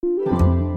Thank 0.00 0.28
you. 0.28 0.67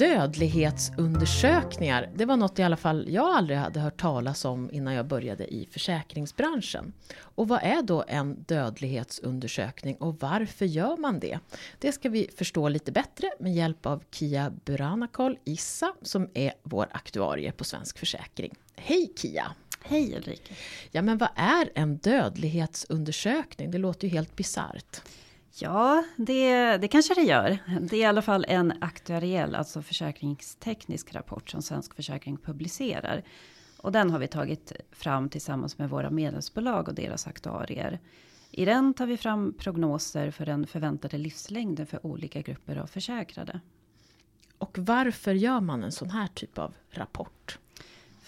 Dödlighetsundersökningar, 0.00 2.10
det 2.14 2.24
var 2.24 2.36
något 2.36 2.58
i 2.58 2.62
alla 2.62 2.76
fall 2.76 3.06
jag 3.08 3.36
aldrig 3.36 3.58
hade 3.58 3.80
hört 3.80 4.00
talas 4.00 4.44
om 4.44 4.70
innan 4.72 4.94
jag 4.94 5.06
började 5.06 5.54
i 5.54 5.68
försäkringsbranschen. 5.70 6.92
Och 7.20 7.48
vad 7.48 7.62
är 7.62 7.82
då 7.82 8.04
en 8.08 8.42
dödlighetsundersökning 8.42 9.96
och 9.96 10.20
varför 10.20 10.66
gör 10.66 10.96
man 10.96 11.20
det? 11.20 11.38
Det 11.78 11.92
ska 11.92 12.08
vi 12.08 12.30
förstå 12.36 12.68
lite 12.68 12.92
bättre 12.92 13.30
med 13.40 13.54
hjälp 13.54 13.86
av 13.86 14.02
Kia 14.10 14.52
Buranakol 14.64 15.38
Issa 15.44 15.94
som 16.02 16.28
är 16.34 16.52
vår 16.62 16.86
aktuarie 16.90 17.52
på 17.52 17.64
Svensk 17.64 17.98
Försäkring. 17.98 18.54
Hej 18.76 19.12
Kia! 19.16 19.46
Hej 19.82 20.16
Ulrika! 20.16 20.54
Ja 20.90 21.02
men 21.02 21.18
vad 21.18 21.28
är 21.36 21.70
en 21.74 21.96
dödlighetsundersökning? 21.96 23.70
Det 23.70 23.78
låter 23.78 24.08
ju 24.08 24.14
helt 24.14 24.36
bisarrt. 24.36 25.02
Ja, 25.52 26.04
det, 26.16 26.76
det 26.76 26.88
kanske 26.88 27.14
det 27.14 27.22
gör. 27.22 27.58
Det 27.80 27.96
är 27.96 28.00
i 28.00 28.04
alla 28.04 28.22
fall 28.22 28.44
en 28.48 28.72
aktuariell, 28.80 29.54
alltså 29.54 29.82
försäkringsteknisk 29.82 31.14
rapport 31.14 31.50
som 31.50 31.62
Svensk 31.62 31.94
Försäkring 31.94 32.36
publicerar. 32.36 33.22
Och 33.76 33.92
den 33.92 34.10
har 34.10 34.18
vi 34.18 34.28
tagit 34.28 34.72
fram 34.92 35.28
tillsammans 35.28 35.78
med 35.78 35.90
våra 35.90 36.10
medlemsbolag 36.10 36.88
och 36.88 36.94
deras 36.94 37.26
aktuarier. 37.26 38.00
I 38.50 38.64
den 38.64 38.94
tar 38.94 39.06
vi 39.06 39.16
fram 39.16 39.54
prognoser 39.58 40.30
för 40.30 40.46
den 40.46 40.66
förväntade 40.66 41.18
livslängden 41.18 41.86
för 41.86 42.06
olika 42.06 42.40
grupper 42.40 42.76
av 42.76 42.86
försäkrade. 42.86 43.60
Och 44.58 44.78
varför 44.78 45.34
gör 45.34 45.60
man 45.60 45.84
en 45.84 45.92
sån 45.92 46.10
här 46.10 46.26
typ 46.26 46.58
av 46.58 46.74
rapport? 46.90 47.58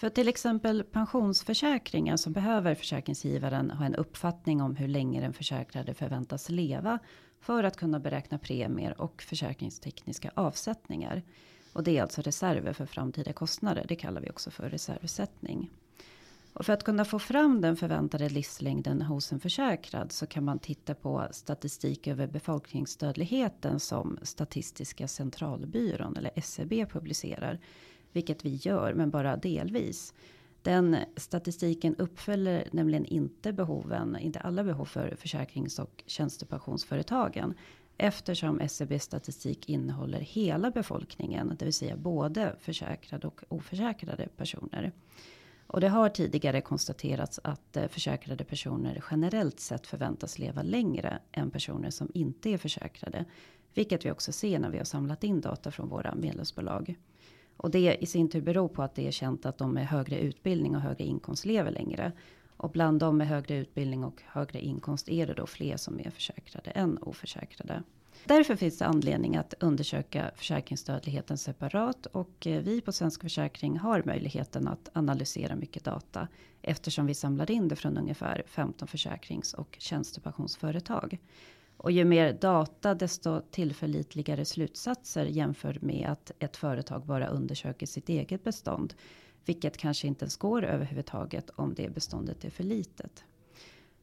För 0.03 0.09
till 0.09 0.27
exempel 0.27 0.83
pensionsförsäkringar 0.83 2.17
så 2.17 2.29
behöver 2.29 2.75
försäkringsgivaren 2.75 3.71
ha 3.71 3.85
en 3.85 3.95
uppfattning 3.95 4.61
om 4.61 4.75
hur 4.75 4.87
länge 4.87 5.21
den 5.21 5.33
försäkrade 5.33 5.93
förväntas 5.93 6.49
leva 6.49 6.99
för 7.39 7.63
att 7.63 7.77
kunna 7.77 7.99
beräkna 7.99 8.37
premier 8.37 9.01
och 9.01 9.21
försäkringstekniska 9.21 10.31
avsättningar. 10.35 11.23
Och 11.73 11.83
det 11.83 11.97
är 11.97 12.01
alltså 12.01 12.21
reserver 12.21 12.73
för 12.73 12.85
framtida 12.85 13.33
kostnader. 13.33 13.85
Det 13.87 13.95
kallar 13.95 14.21
vi 14.21 14.29
också 14.29 14.51
för 14.51 14.69
reservsättning. 14.69 15.69
Och 16.53 16.65
för 16.65 16.73
att 16.73 16.83
kunna 16.83 17.05
få 17.05 17.19
fram 17.19 17.61
den 17.61 17.75
förväntade 17.75 18.29
livslängden 18.29 19.01
hos 19.01 19.31
en 19.31 19.39
försäkrad 19.39 20.11
så 20.11 20.27
kan 20.27 20.43
man 20.43 20.59
titta 20.59 20.95
på 20.95 21.27
statistik 21.31 22.07
över 22.07 22.27
befolkningsdödligheten 22.27 23.79
som 23.79 24.19
Statistiska 24.21 25.07
centralbyrån 25.07 26.17
eller 26.17 26.31
SCB 26.35 26.85
publicerar. 26.85 27.59
Vilket 28.13 28.45
vi 28.45 28.55
gör, 28.55 28.93
men 28.93 29.09
bara 29.09 29.37
delvis. 29.37 30.13
Den 30.61 30.97
statistiken 31.17 31.95
uppfyller 31.95 32.67
nämligen 32.71 33.05
inte 33.05 33.53
behoven, 33.53 34.17
inte 34.19 34.39
alla 34.39 34.63
behov 34.63 34.85
för 34.85 35.15
försäkrings 35.15 35.79
och 35.79 36.03
tjänstepensionsföretagen. 36.05 37.53
Eftersom 37.97 38.59
SCB 38.59 38.99
statistik 38.99 39.69
innehåller 39.69 40.19
hela 40.19 40.71
befolkningen, 40.71 41.55
det 41.59 41.65
vill 41.65 41.73
säga 41.73 41.97
både 41.97 42.55
försäkrade 42.59 43.27
och 43.27 43.43
oförsäkrade 43.49 44.27
personer. 44.37 44.91
Och 45.67 45.81
det 45.81 45.89
har 45.89 46.09
tidigare 46.09 46.61
konstaterats 46.61 47.39
att 47.43 47.77
eh, 47.77 47.87
försäkrade 47.87 48.43
personer 48.43 49.03
generellt 49.11 49.59
sett 49.59 49.87
förväntas 49.87 50.39
leva 50.39 50.63
längre 50.63 51.19
än 51.31 51.51
personer 51.51 51.89
som 51.89 52.11
inte 52.13 52.49
är 52.49 52.57
försäkrade. 52.57 53.25
Vilket 53.73 54.05
vi 54.05 54.11
också 54.11 54.31
ser 54.31 54.59
när 54.59 54.69
vi 54.69 54.77
har 54.77 54.85
samlat 54.85 55.23
in 55.23 55.41
data 55.41 55.71
från 55.71 55.89
våra 55.89 56.15
medlemsbolag. 56.15 56.95
Och 57.63 57.71
det 57.71 57.97
i 58.01 58.05
sin 58.05 58.29
tur 58.29 58.41
beror 58.41 58.67
på 58.67 58.83
att 58.83 58.95
det 58.95 59.07
är 59.07 59.11
känt 59.11 59.45
att 59.45 59.57
de 59.57 59.73
med 59.73 59.87
högre 59.87 60.19
utbildning 60.19 60.75
och 60.75 60.81
högre 60.81 61.03
inkomst 61.03 61.45
lever 61.45 61.71
längre. 61.71 62.11
Och 62.57 62.69
bland 62.71 62.99
de 62.99 63.17
med 63.17 63.27
högre 63.27 63.55
utbildning 63.55 64.03
och 64.03 64.21
högre 64.25 64.59
inkomst 64.59 65.09
är 65.09 65.27
det 65.27 65.33
då 65.33 65.47
fler 65.47 65.77
som 65.77 65.99
är 65.99 66.09
försäkrade 66.09 66.71
än 66.71 66.97
oförsäkrade. 66.97 67.83
Därför 68.25 68.55
finns 68.55 68.77
det 68.77 68.85
anledning 68.85 69.35
att 69.35 69.53
undersöka 69.59 70.31
försäkringsdödligheten 70.35 71.37
separat 71.37 72.05
och 72.05 72.47
eh, 72.47 72.61
vi 72.61 72.81
på 72.81 72.91
Svensk 72.91 73.21
Försäkring 73.21 73.77
har 73.77 74.03
möjligheten 74.05 74.67
att 74.67 74.89
analysera 74.93 75.55
mycket 75.55 75.83
data 75.83 76.27
eftersom 76.61 77.05
vi 77.05 77.13
samlar 77.13 77.51
in 77.51 77.67
det 77.67 77.75
från 77.75 77.97
ungefär 77.97 78.43
15 78.47 78.87
försäkrings 78.87 79.53
och 79.53 79.75
tjänstepensionsföretag. 79.79 81.19
Och 81.83 81.91
ju 81.91 82.05
mer 82.05 82.33
data 82.33 82.95
desto 82.95 83.41
tillförlitligare 83.51 84.45
slutsatser 84.45 85.25
jämfört 85.25 85.81
med 85.81 86.09
att 86.09 86.31
ett 86.39 86.57
företag 86.57 87.05
bara 87.05 87.27
undersöker 87.27 87.85
sitt 87.85 88.09
eget 88.09 88.43
bestånd. 88.43 88.93
Vilket 89.45 89.77
kanske 89.77 90.07
inte 90.07 90.23
ens 90.23 90.37
går 90.37 90.63
överhuvudtaget 90.63 91.49
om 91.55 91.73
det 91.73 91.89
beståndet 91.89 92.45
är 92.45 92.49
för 92.49 92.63
litet. 92.63 93.23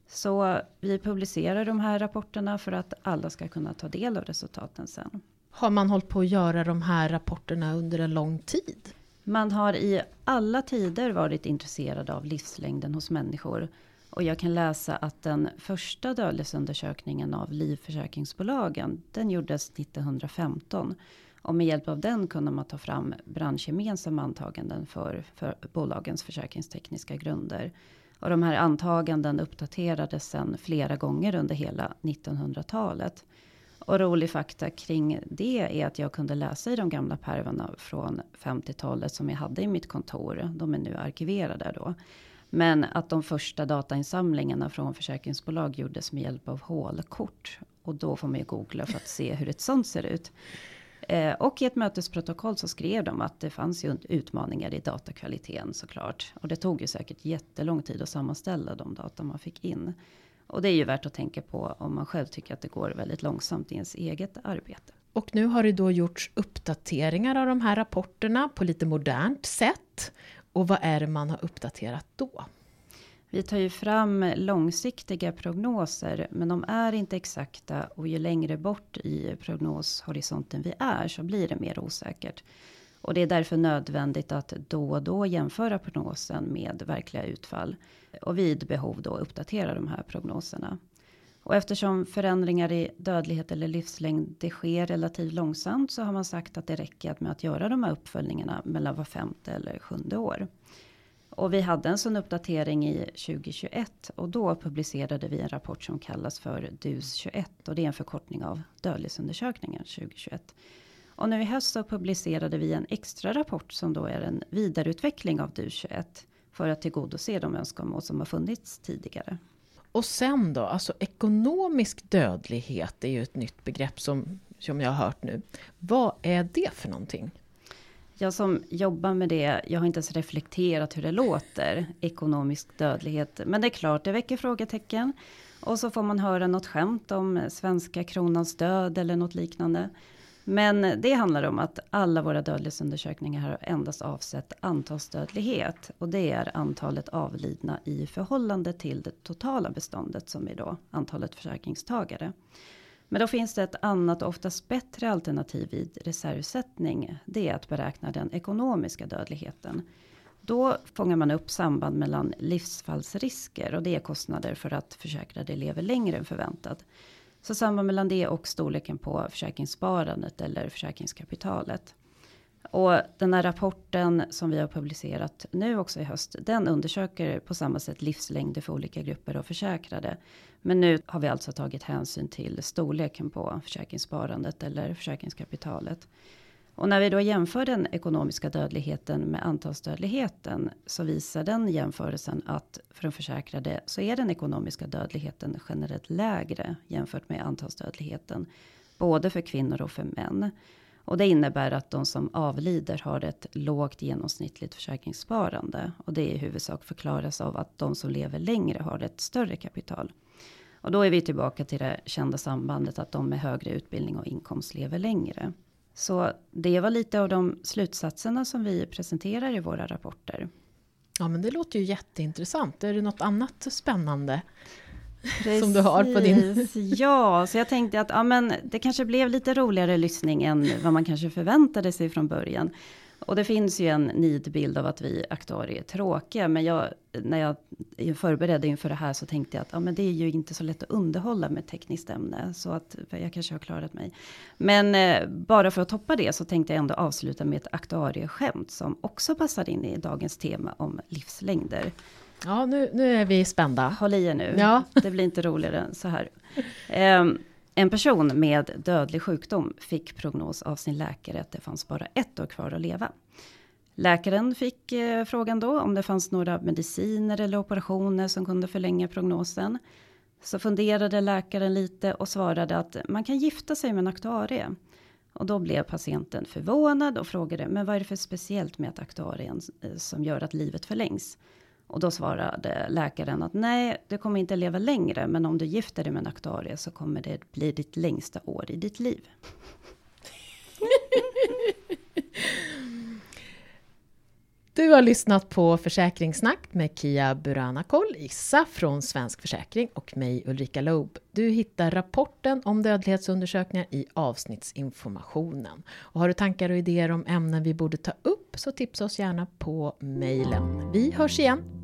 Så 0.06 0.60
vi 0.80 0.98
publicerar 0.98 1.64
de 1.64 1.80
här 1.80 1.98
rapporterna 1.98 2.58
för 2.58 2.72
att 2.72 2.94
alla 3.02 3.30
ska 3.30 3.48
kunna 3.48 3.74
ta 3.74 3.88
del 3.88 4.16
av 4.16 4.24
resultaten 4.24 4.86
sen. 4.86 5.20
Har 5.50 5.70
man 5.70 5.90
hållit 5.90 6.08
på 6.08 6.20
att 6.20 6.28
göra 6.28 6.64
de 6.64 6.82
här 6.82 7.08
rapporterna 7.08 7.74
under 7.74 7.98
en 7.98 8.14
lång 8.14 8.38
tid? 8.38 8.88
Man 9.24 9.52
har 9.52 9.74
i 9.74 10.02
alla 10.24 10.62
tider 10.62 11.10
varit 11.10 11.46
intresserad 11.46 12.10
av 12.10 12.24
livslängden 12.24 12.94
hos 12.94 13.10
människor. 13.10 13.68
Och 14.10 14.22
jag 14.22 14.38
kan 14.38 14.54
läsa 14.54 14.96
att 14.96 15.22
den 15.22 15.48
första 15.58 16.14
dödlighetsundersökningen 16.14 17.34
av 17.34 17.52
livförsäkringsbolagen, 17.52 19.02
den 19.12 19.30
gjordes 19.30 19.70
1915. 19.70 20.94
Och 21.42 21.54
med 21.54 21.66
hjälp 21.66 21.88
av 21.88 22.00
den 22.00 22.26
kunde 22.26 22.50
man 22.50 22.64
ta 22.64 22.78
fram 22.78 23.14
branschgemensamma 23.24 24.22
antaganden 24.22 24.86
för, 24.86 25.24
för 25.34 25.54
bolagens 25.72 26.22
försäkringstekniska 26.22 27.16
grunder. 27.16 27.72
Och 28.20 28.30
de 28.30 28.42
här 28.42 28.54
antaganden 28.54 29.40
uppdaterades 29.40 30.24
sen 30.24 30.56
flera 30.58 30.96
gånger 30.96 31.34
under 31.34 31.54
hela 31.54 31.92
1900-talet. 32.02 33.24
Och 33.78 33.98
rolig 33.98 34.30
fakta 34.30 34.70
kring 34.70 35.20
det 35.26 35.80
är 35.80 35.86
att 35.86 35.98
jag 35.98 36.12
kunde 36.12 36.34
läsa 36.34 36.70
i 36.70 36.76
de 36.76 36.88
gamla 36.88 37.16
pärvarna 37.16 37.70
från 37.78 38.20
50-talet 38.42 39.14
som 39.14 39.30
jag 39.30 39.36
hade 39.36 39.62
i 39.62 39.66
mitt 39.66 39.88
kontor. 39.88 40.50
De 40.56 40.74
är 40.74 40.78
nu 40.78 40.96
arkiverade 40.96 41.72
då. 41.74 41.94
Men 42.50 42.84
att 42.84 43.08
de 43.08 43.22
första 43.22 43.66
datainsamlingarna 43.66 44.70
från 44.70 44.94
försäkringsbolag 44.94 45.78
gjordes 45.78 46.12
med 46.12 46.22
hjälp 46.22 46.48
av 46.48 46.60
hålkort. 46.60 47.58
Och 47.82 47.94
då 47.94 48.16
får 48.16 48.28
man 48.28 48.38
ju 48.38 48.44
googla 48.44 48.86
för 48.86 48.96
att 48.96 49.08
se 49.08 49.34
hur 49.34 49.48
ett 49.48 49.60
sånt 49.60 49.86
ser 49.86 50.06
ut. 50.06 50.32
Eh, 51.08 51.32
och 51.32 51.62
i 51.62 51.64
ett 51.64 51.76
mötesprotokoll 51.76 52.56
så 52.56 52.68
skrev 52.68 53.04
de 53.04 53.20
att 53.20 53.40
det 53.40 53.50
fanns 53.50 53.84
ju 53.84 53.96
utmaningar 54.08 54.74
i 54.74 54.80
datakvaliteten 54.80 55.74
såklart. 55.74 56.32
Och 56.42 56.48
det 56.48 56.56
tog 56.56 56.80
ju 56.80 56.86
säkert 56.86 57.24
jättelång 57.24 57.82
tid 57.82 58.02
att 58.02 58.08
sammanställa 58.08 58.74
de 58.74 58.94
data 58.94 59.22
man 59.22 59.38
fick 59.38 59.64
in. 59.64 59.94
Och 60.46 60.62
det 60.62 60.68
är 60.68 60.74
ju 60.74 60.84
värt 60.84 61.06
att 61.06 61.14
tänka 61.14 61.42
på 61.42 61.76
om 61.78 61.94
man 61.94 62.06
själv 62.06 62.26
tycker 62.26 62.54
att 62.54 62.60
det 62.60 62.68
går 62.68 62.90
väldigt 62.90 63.22
långsamt 63.22 63.72
i 63.72 63.74
ens 63.74 63.94
eget 63.94 64.38
arbete. 64.44 64.92
Och 65.12 65.34
nu 65.34 65.44
har 65.44 65.62
det 65.62 65.72
då 65.72 65.90
gjorts 65.90 66.30
uppdateringar 66.34 67.34
av 67.36 67.46
de 67.46 67.60
här 67.60 67.76
rapporterna 67.76 68.48
på 68.48 68.64
lite 68.64 68.86
modernt 68.86 69.46
sätt. 69.46 70.12
Och 70.52 70.68
vad 70.68 70.78
är 70.82 71.00
det 71.00 71.06
man 71.06 71.30
har 71.30 71.44
uppdaterat 71.44 72.06
då? 72.16 72.44
Vi 73.30 73.42
tar 73.42 73.58
ju 73.58 73.70
fram 73.70 74.32
långsiktiga 74.36 75.32
prognoser, 75.32 76.26
men 76.30 76.48
de 76.48 76.64
är 76.68 76.92
inte 76.92 77.16
exakta 77.16 77.86
och 77.94 78.08
ju 78.08 78.18
längre 78.18 78.56
bort 78.56 78.96
i 78.96 79.36
prognoshorisonten 79.40 80.62
vi 80.62 80.72
är 80.78 81.08
så 81.08 81.22
blir 81.22 81.48
det 81.48 81.60
mer 81.60 81.78
osäkert. 81.78 82.44
Och 83.00 83.14
det 83.14 83.20
är 83.20 83.26
därför 83.26 83.56
nödvändigt 83.56 84.32
att 84.32 84.54
då 84.68 84.90
och 84.90 85.02
då 85.02 85.26
jämföra 85.26 85.78
prognosen 85.78 86.44
med 86.44 86.82
verkliga 86.86 87.24
utfall 87.24 87.76
och 88.22 88.38
vid 88.38 88.66
behov 88.66 89.02
då 89.02 89.18
uppdatera 89.18 89.74
de 89.74 89.88
här 89.88 90.02
prognoserna. 90.02 90.78
Och 91.42 91.56
eftersom 91.56 92.06
förändringar 92.06 92.72
i 92.72 92.90
dödlighet 92.96 93.52
eller 93.52 93.68
livslängd 93.68 94.34
det 94.38 94.50
sker 94.50 94.86
relativt 94.86 95.32
långsamt 95.32 95.90
så 95.90 96.02
har 96.02 96.12
man 96.12 96.24
sagt 96.24 96.58
att 96.58 96.66
det 96.66 96.76
räcker 96.76 97.16
med 97.18 97.32
att 97.32 97.44
göra 97.44 97.68
de 97.68 97.84
här 97.84 97.92
uppföljningarna 97.92 98.62
mellan 98.64 98.96
var 98.96 99.04
femte 99.04 99.52
eller 99.52 99.78
sjunde 99.78 100.16
år. 100.16 100.48
Och 101.30 101.52
vi 101.52 101.60
hade 101.60 101.88
en 101.88 101.98
sån 101.98 102.16
uppdatering 102.16 102.88
i 102.88 103.04
2021 103.04 104.10
och 104.16 104.28
då 104.28 104.56
publicerade 104.56 105.28
vi 105.28 105.40
en 105.40 105.48
rapport 105.48 105.82
som 105.82 105.98
kallas 105.98 106.38
för 106.38 106.70
DUS 106.80 107.14
21 107.14 107.68
och 107.68 107.74
det 107.74 107.82
är 107.82 107.86
en 107.86 107.92
förkortning 107.92 108.44
av 108.44 108.62
dödlighetsundersökningen 108.80 109.84
2021. 109.84 110.54
Och 111.08 111.28
nu 111.28 111.42
i 111.42 111.44
höst 111.44 111.72
så 111.72 111.84
publicerade 111.84 112.58
vi 112.58 112.72
en 112.72 112.86
extra 112.88 113.32
rapport 113.32 113.72
som 113.72 113.92
då 113.92 114.04
är 114.04 114.20
en 114.20 114.42
vidareutveckling 114.50 115.40
av 115.40 115.50
DUS 115.50 115.72
21 115.72 116.26
för 116.52 116.68
att 116.68 116.82
tillgodose 116.82 117.38
de 117.38 117.56
önskemål 117.56 118.02
som 118.02 118.18
har 118.18 118.26
funnits 118.26 118.78
tidigare. 118.78 119.38
Och 119.92 120.04
sen 120.04 120.52
då, 120.52 120.60
alltså 120.60 120.92
ekonomisk 120.98 122.10
dödlighet 122.10 123.04
är 123.04 123.08
ju 123.08 123.22
ett 123.22 123.36
nytt 123.36 123.64
begrepp 123.64 124.00
som, 124.00 124.40
som 124.58 124.80
jag 124.80 124.90
har 124.90 125.04
hört 125.04 125.22
nu. 125.22 125.42
Vad 125.78 126.14
är 126.22 126.48
det 126.52 126.70
för 126.72 126.88
någonting? 126.88 127.30
Jag 128.14 128.34
som 128.34 128.62
jobbar 128.68 129.14
med 129.14 129.28
det, 129.28 129.60
jag 129.66 129.80
har 129.80 129.86
inte 129.86 129.98
ens 129.98 130.12
reflekterat 130.12 130.96
hur 130.96 131.02
det 131.02 131.12
låter, 131.12 131.86
ekonomisk 132.00 132.78
dödlighet. 132.78 133.40
Men 133.46 133.60
det 133.60 133.66
är 133.66 133.70
klart, 133.70 134.04
det 134.04 134.12
väcker 134.12 134.36
frågetecken. 134.36 135.12
Och 135.60 135.78
så 135.78 135.90
får 135.90 136.02
man 136.02 136.18
höra 136.18 136.46
något 136.46 136.66
skämt 136.66 137.10
om 137.10 137.40
svenska 137.48 138.04
kronans 138.04 138.56
död 138.56 138.98
eller 138.98 139.16
något 139.16 139.34
liknande. 139.34 139.88
Men 140.50 141.00
det 141.00 141.12
handlar 141.12 141.42
om 141.42 141.58
att 141.58 141.78
alla 141.90 142.22
våra 142.22 142.42
dödlighetsundersökningar 142.42 143.40
har 143.40 143.58
endast 143.60 144.02
avsett 144.02 144.52
antalsdödlighet. 144.60 145.90
Och 145.98 146.08
det 146.08 146.30
är 146.30 146.56
antalet 146.56 147.08
avlidna 147.08 147.80
i 147.84 148.06
förhållande 148.06 148.72
till 148.72 149.02
det 149.02 149.22
totala 149.22 149.70
beståndet 149.70 150.28
som 150.28 150.48
är 150.48 150.54
då 150.54 150.76
antalet 150.90 151.34
försäkringstagare. 151.34 152.32
Men 153.08 153.20
då 153.20 153.26
finns 153.26 153.54
det 153.54 153.62
ett 153.62 153.74
annat 153.82 154.22
och 154.22 154.28
oftast 154.28 154.68
bättre 154.68 155.10
alternativ 155.10 155.68
vid 155.70 155.98
reservsättning. 156.04 157.18
Det 157.24 157.48
är 157.48 157.54
att 157.54 157.68
beräkna 157.68 158.12
den 158.12 158.34
ekonomiska 158.34 159.06
dödligheten. 159.06 159.82
Då 160.40 160.76
fångar 160.94 161.16
man 161.16 161.30
upp 161.30 161.50
samband 161.50 161.96
mellan 161.96 162.34
livsfallsrisker 162.38 163.74
och 163.74 163.82
det 163.82 163.96
är 163.96 164.00
kostnader 164.00 164.54
för 164.54 164.72
att 164.72 164.94
försäkrade 164.94 165.56
lever 165.56 165.82
längre 165.82 166.16
än 166.16 166.24
förväntat. 166.24 166.84
Så 167.42 167.54
samband 167.54 167.86
mellan 167.86 168.08
det 168.08 168.26
och 168.26 168.48
storleken 168.48 168.98
på 168.98 169.26
försäkringssparandet 169.30 170.40
eller 170.40 170.68
försäkringskapitalet. 170.68 171.94
Och 172.70 172.92
den 173.18 173.34
här 173.34 173.42
rapporten 173.42 174.22
som 174.30 174.50
vi 174.50 174.58
har 174.58 174.68
publicerat 174.68 175.46
nu 175.50 175.78
också 175.78 176.00
i 176.00 176.04
höst. 176.04 176.36
Den 176.40 176.68
undersöker 176.68 177.40
på 177.40 177.54
samma 177.54 177.78
sätt 177.78 178.02
livslängder 178.02 178.60
för 178.60 178.72
olika 178.72 179.02
grupper 179.02 179.36
av 179.36 179.42
försäkrade. 179.42 180.16
Men 180.62 180.80
nu 180.80 181.02
har 181.06 181.20
vi 181.20 181.28
alltså 181.28 181.52
tagit 181.52 181.82
hänsyn 181.82 182.28
till 182.28 182.62
storleken 182.62 183.30
på 183.30 183.60
försäkringssparandet 183.64 184.62
eller 184.62 184.94
försäkringskapitalet. 184.94 186.08
Och 186.80 186.88
när 186.88 187.00
vi 187.00 187.10
då 187.10 187.20
jämför 187.20 187.66
den 187.66 187.86
ekonomiska 187.92 188.50
dödligheten 188.50 189.20
med 189.20 189.46
antalsdödligheten 189.46 190.70
så 190.86 191.04
visar 191.04 191.44
den 191.44 191.68
jämförelsen 191.68 192.42
att 192.46 192.78
för 192.90 193.02
de 193.02 193.12
försäkrade 193.12 193.80
så 193.86 194.00
är 194.00 194.16
den 194.16 194.30
ekonomiska 194.30 194.86
dödligheten 194.86 195.60
generellt 195.68 196.10
lägre 196.10 196.76
jämfört 196.86 197.28
med 197.28 197.46
antalsdödligheten. 197.46 198.46
Både 198.98 199.30
för 199.30 199.40
kvinnor 199.40 199.82
och 199.82 199.90
för 199.90 200.04
män. 200.04 200.50
Och 201.04 201.16
det 201.16 201.26
innebär 201.26 201.70
att 201.70 201.90
de 201.90 202.06
som 202.06 202.30
avlider 202.32 203.00
har 203.04 203.24
ett 203.24 203.46
lågt 203.52 204.02
genomsnittligt 204.02 204.74
försäkringssparande. 204.74 205.92
Och 206.04 206.12
det 206.12 206.32
i 206.32 206.36
huvudsak 206.36 206.84
förklaras 206.84 207.40
av 207.40 207.56
att 207.56 207.78
de 207.78 207.94
som 207.94 208.10
lever 208.10 208.38
längre 208.38 208.82
har 208.82 209.02
ett 209.02 209.20
större 209.20 209.56
kapital. 209.56 210.12
Och 210.80 210.90
då 210.90 211.02
är 211.02 211.10
vi 211.10 211.20
tillbaka 211.20 211.64
till 211.64 211.78
det 211.78 212.00
kända 212.06 212.38
sambandet 212.38 212.98
att 212.98 213.12
de 213.12 213.28
med 213.28 213.40
högre 213.40 213.70
utbildning 213.70 214.16
och 214.16 214.26
inkomst 214.26 214.74
lever 214.74 214.98
längre. 214.98 215.52
Så 215.94 216.32
det 216.50 216.80
var 216.80 216.90
lite 216.90 217.20
av 217.20 217.28
de 217.28 217.60
slutsatserna 217.62 218.44
som 218.44 218.64
vi 218.64 218.86
presenterar 218.86 219.56
i 219.56 219.60
våra 219.60 219.86
rapporter. 219.86 220.48
Ja 221.18 221.28
men 221.28 221.42
det 221.42 221.50
låter 221.50 221.78
ju 221.78 221.84
jätteintressant. 221.84 222.84
Är 222.84 222.94
det 222.94 223.02
något 223.02 223.20
annat 223.20 223.66
spännande? 223.70 224.42
Precis. 225.22 225.60
Som 225.62 225.72
du 225.72 225.80
har 225.80 226.14
på 226.14 226.20
din... 226.20 226.68
Ja, 226.74 227.46
så 227.46 227.58
jag 227.58 227.68
tänkte 227.68 228.00
att 228.00 228.10
ja, 228.10 228.22
men 228.22 228.52
det 228.64 228.78
kanske 228.78 229.04
blev 229.04 229.28
lite 229.28 229.54
roligare 229.54 229.96
lyssning 229.96 230.42
än 230.42 230.70
vad 230.82 230.92
man 230.92 231.04
kanske 231.04 231.30
förväntade 231.30 231.92
sig 231.92 232.08
från 232.08 232.28
början. 232.28 232.70
Och 233.20 233.36
det 233.36 233.44
finns 233.44 233.80
ju 233.80 233.88
en 233.88 234.04
nidbild 234.04 234.78
av 234.78 234.86
att 234.86 235.00
vi 235.00 235.24
aktuarier 235.30 235.78
är 235.78 235.82
tråkiga. 235.82 236.48
Men 236.48 236.64
jag, 236.64 236.88
när 237.12 237.38
jag 237.38 237.56
förberedde 238.16 238.66
inför 238.66 238.88
det 238.88 238.94
här 238.94 239.12
så 239.12 239.26
tänkte 239.26 239.56
jag 239.56 239.62
att 239.62 239.72
ja, 239.72 239.80
men 239.80 239.94
det 239.94 240.02
är 240.02 240.12
ju 240.12 240.30
inte 240.30 240.54
så 240.54 240.64
lätt 240.64 240.82
att 240.82 240.90
underhålla 240.90 241.48
med 241.48 241.66
tekniskt 241.66 242.10
ämne. 242.10 242.54
Så 242.54 242.70
att 242.70 242.96
jag 243.10 243.32
kanske 243.32 243.54
har 243.54 243.58
klarat 243.58 243.94
mig. 243.94 244.12
Men 244.56 244.94
eh, 244.94 245.28
bara 245.28 245.70
för 245.70 245.82
att 245.82 245.88
toppa 245.88 246.16
det 246.16 246.32
så 246.32 246.44
tänkte 246.44 246.72
jag 246.72 246.78
ändå 246.78 246.94
avsluta 246.94 247.44
med 247.44 247.56
ett 247.56 247.68
aktuarieskämt. 247.72 248.70
Som 248.70 248.98
också 249.00 249.34
passar 249.34 249.70
in 249.70 249.84
i 249.84 249.96
dagens 249.96 250.36
tema 250.36 250.74
om 250.76 251.00
livslängder. 251.08 251.92
Ja, 252.44 252.66
nu, 252.66 252.90
nu 252.92 253.16
är 253.16 253.24
vi 253.24 253.44
spända. 253.44 253.88
Håll 253.88 254.14
i 254.14 254.24
er 254.24 254.34
nu. 254.34 254.54
Ja. 254.58 254.82
Det 254.92 255.10
blir 255.10 255.24
inte 255.24 255.42
roligare 255.42 255.78
än 255.78 255.94
så 255.94 256.08
här. 256.08 256.28
Um, 257.20 257.38
en 257.80 257.90
person 257.90 258.26
med 258.34 258.70
dödlig 258.84 259.22
sjukdom 259.22 259.74
fick 259.78 260.16
prognos 260.16 260.62
av 260.62 260.76
sin 260.76 260.98
läkare 260.98 261.40
att 261.40 261.52
det 261.52 261.60
fanns 261.60 261.88
bara 261.88 262.06
ett 262.14 262.40
år 262.40 262.46
kvar 262.46 262.72
att 262.72 262.80
leva. 262.80 263.12
Läkaren 263.94 264.54
fick 264.54 264.92
eh, 264.92 265.24
frågan 265.24 265.60
då 265.60 265.80
om 265.80 265.94
det 265.94 266.02
fanns 266.02 266.30
några 266.30 266.60
mediciner 266.60 267.40
eller 267.40 267.58
operationer 267.58 268.28
som 268.28 268.44
kunde 268.44 268.68
förlänga 268.68 269.08
prognosen. 269.08 269.78
Så 270.42 270.58
funderade 270.58 271.20
läkaren 271.20 271.74
lite 271.74 272.14
och 272.14 272.28
svarade 272.28 272.76
att 272.76 272.96
man 273.08 273.24
kan 273.24 273.38
gifta 273.38 273.74
sig 273.74 273.92
med 273.92 273.98
en 273.98 274.06
aktuarie. 274.06 274.74
Och 275.32 275.46
då 275.46 275.58
blev 275.58 275.82
patienten 275.82 276.44
förvånad 276.44 277.18
och 277.18 277.26
frågade, 277.26 277.68
men 277.68 277.86
vad 277.86 277.96
är 277.96 278.00
det 278.00 278.04
för 278.04 278.16
speciellt 278.16 278.78
med 278.78 278.88
att 278.88 278.98
aktuarien 278.98 279.60
eh, 279.80 279.96
som 279.96 280.24
gör 280.24 280.44
att 280.44 280.54
livet 280.54 280.86
förlängs? 280.86 281.38
Och 281.90 282.00
då 282.00 282.10
svarade 282.10 282.86
läkaren 282.88 283.42
att 283.42 283.54
nej, 283.54 284.04
du 284.08 284.18
kommer 284.18 284.40
inte 284.40 284.56
leva 284.56 284.78
längre, 284.78 285.26
men 285.26 285.46
om 285.46 285.58
du 285.58 285.64
gifter 285.64 286.04
dig 286.04 286.12
med 286.12 286.20
en 286.20 286.26
aktuarie 286.26 286.76
så 286.76 286.90
kommer 286.90 287.22
det 287.22 287.52
bli 287.52 287.72
ditt 287.72 287.96
längsta 287.96 288.40
år 288.44 288.64
i 288.68 288.76
ditt 288.76 289.00
liv. 289.00 289.28
Du 294.72 294.88
har 294.88 295.02
lyssnat 295.02 295.48
på 295.48 295.76
Försäkringssnack 295.76 296.74
med 296.74 296.98
Kia 296.98 297.34
Buranakol, 297.34 298.14
Issa 298.16 298.66
från 298.70 299.02
Svensk 299.02 299.40
Försäkring 299.40 299.88
och 299.94 300.16
mig 300.16 300.42
Ulrika 300.46 300.80
Loob. 300.80 301.18
Du 301.32 301.48
hittar 301.48 301.90
rapporten 301.90 302.62
om 302.64 302.82
dödlighetsundersökningar 302.82 303.86
i 303.90 304.06
avsnittsinformationen. 304.14 305.82
Och 305.90 306.20
har 306.20 306.28
du 306.28 306.34
tankar 306.34 306.70
och 306.70 306.76
idéer 306.76 307.10
om 307.10 307.24
ämnen 307.26 307.62
vi 307.62 307.74
borde 307.74 307.96
ta 307.96 308.12
upp 308.22 308.56
så 308.58 308.72
tipsa 308.72 309.04
oss 309.04 309.18
gärna 309.18 309.46
på 309.58 309.96
mejlen. 310.00 310.92
Vi 310.92 311.10
hörs 311.10 311.38
igen 311.38 311.79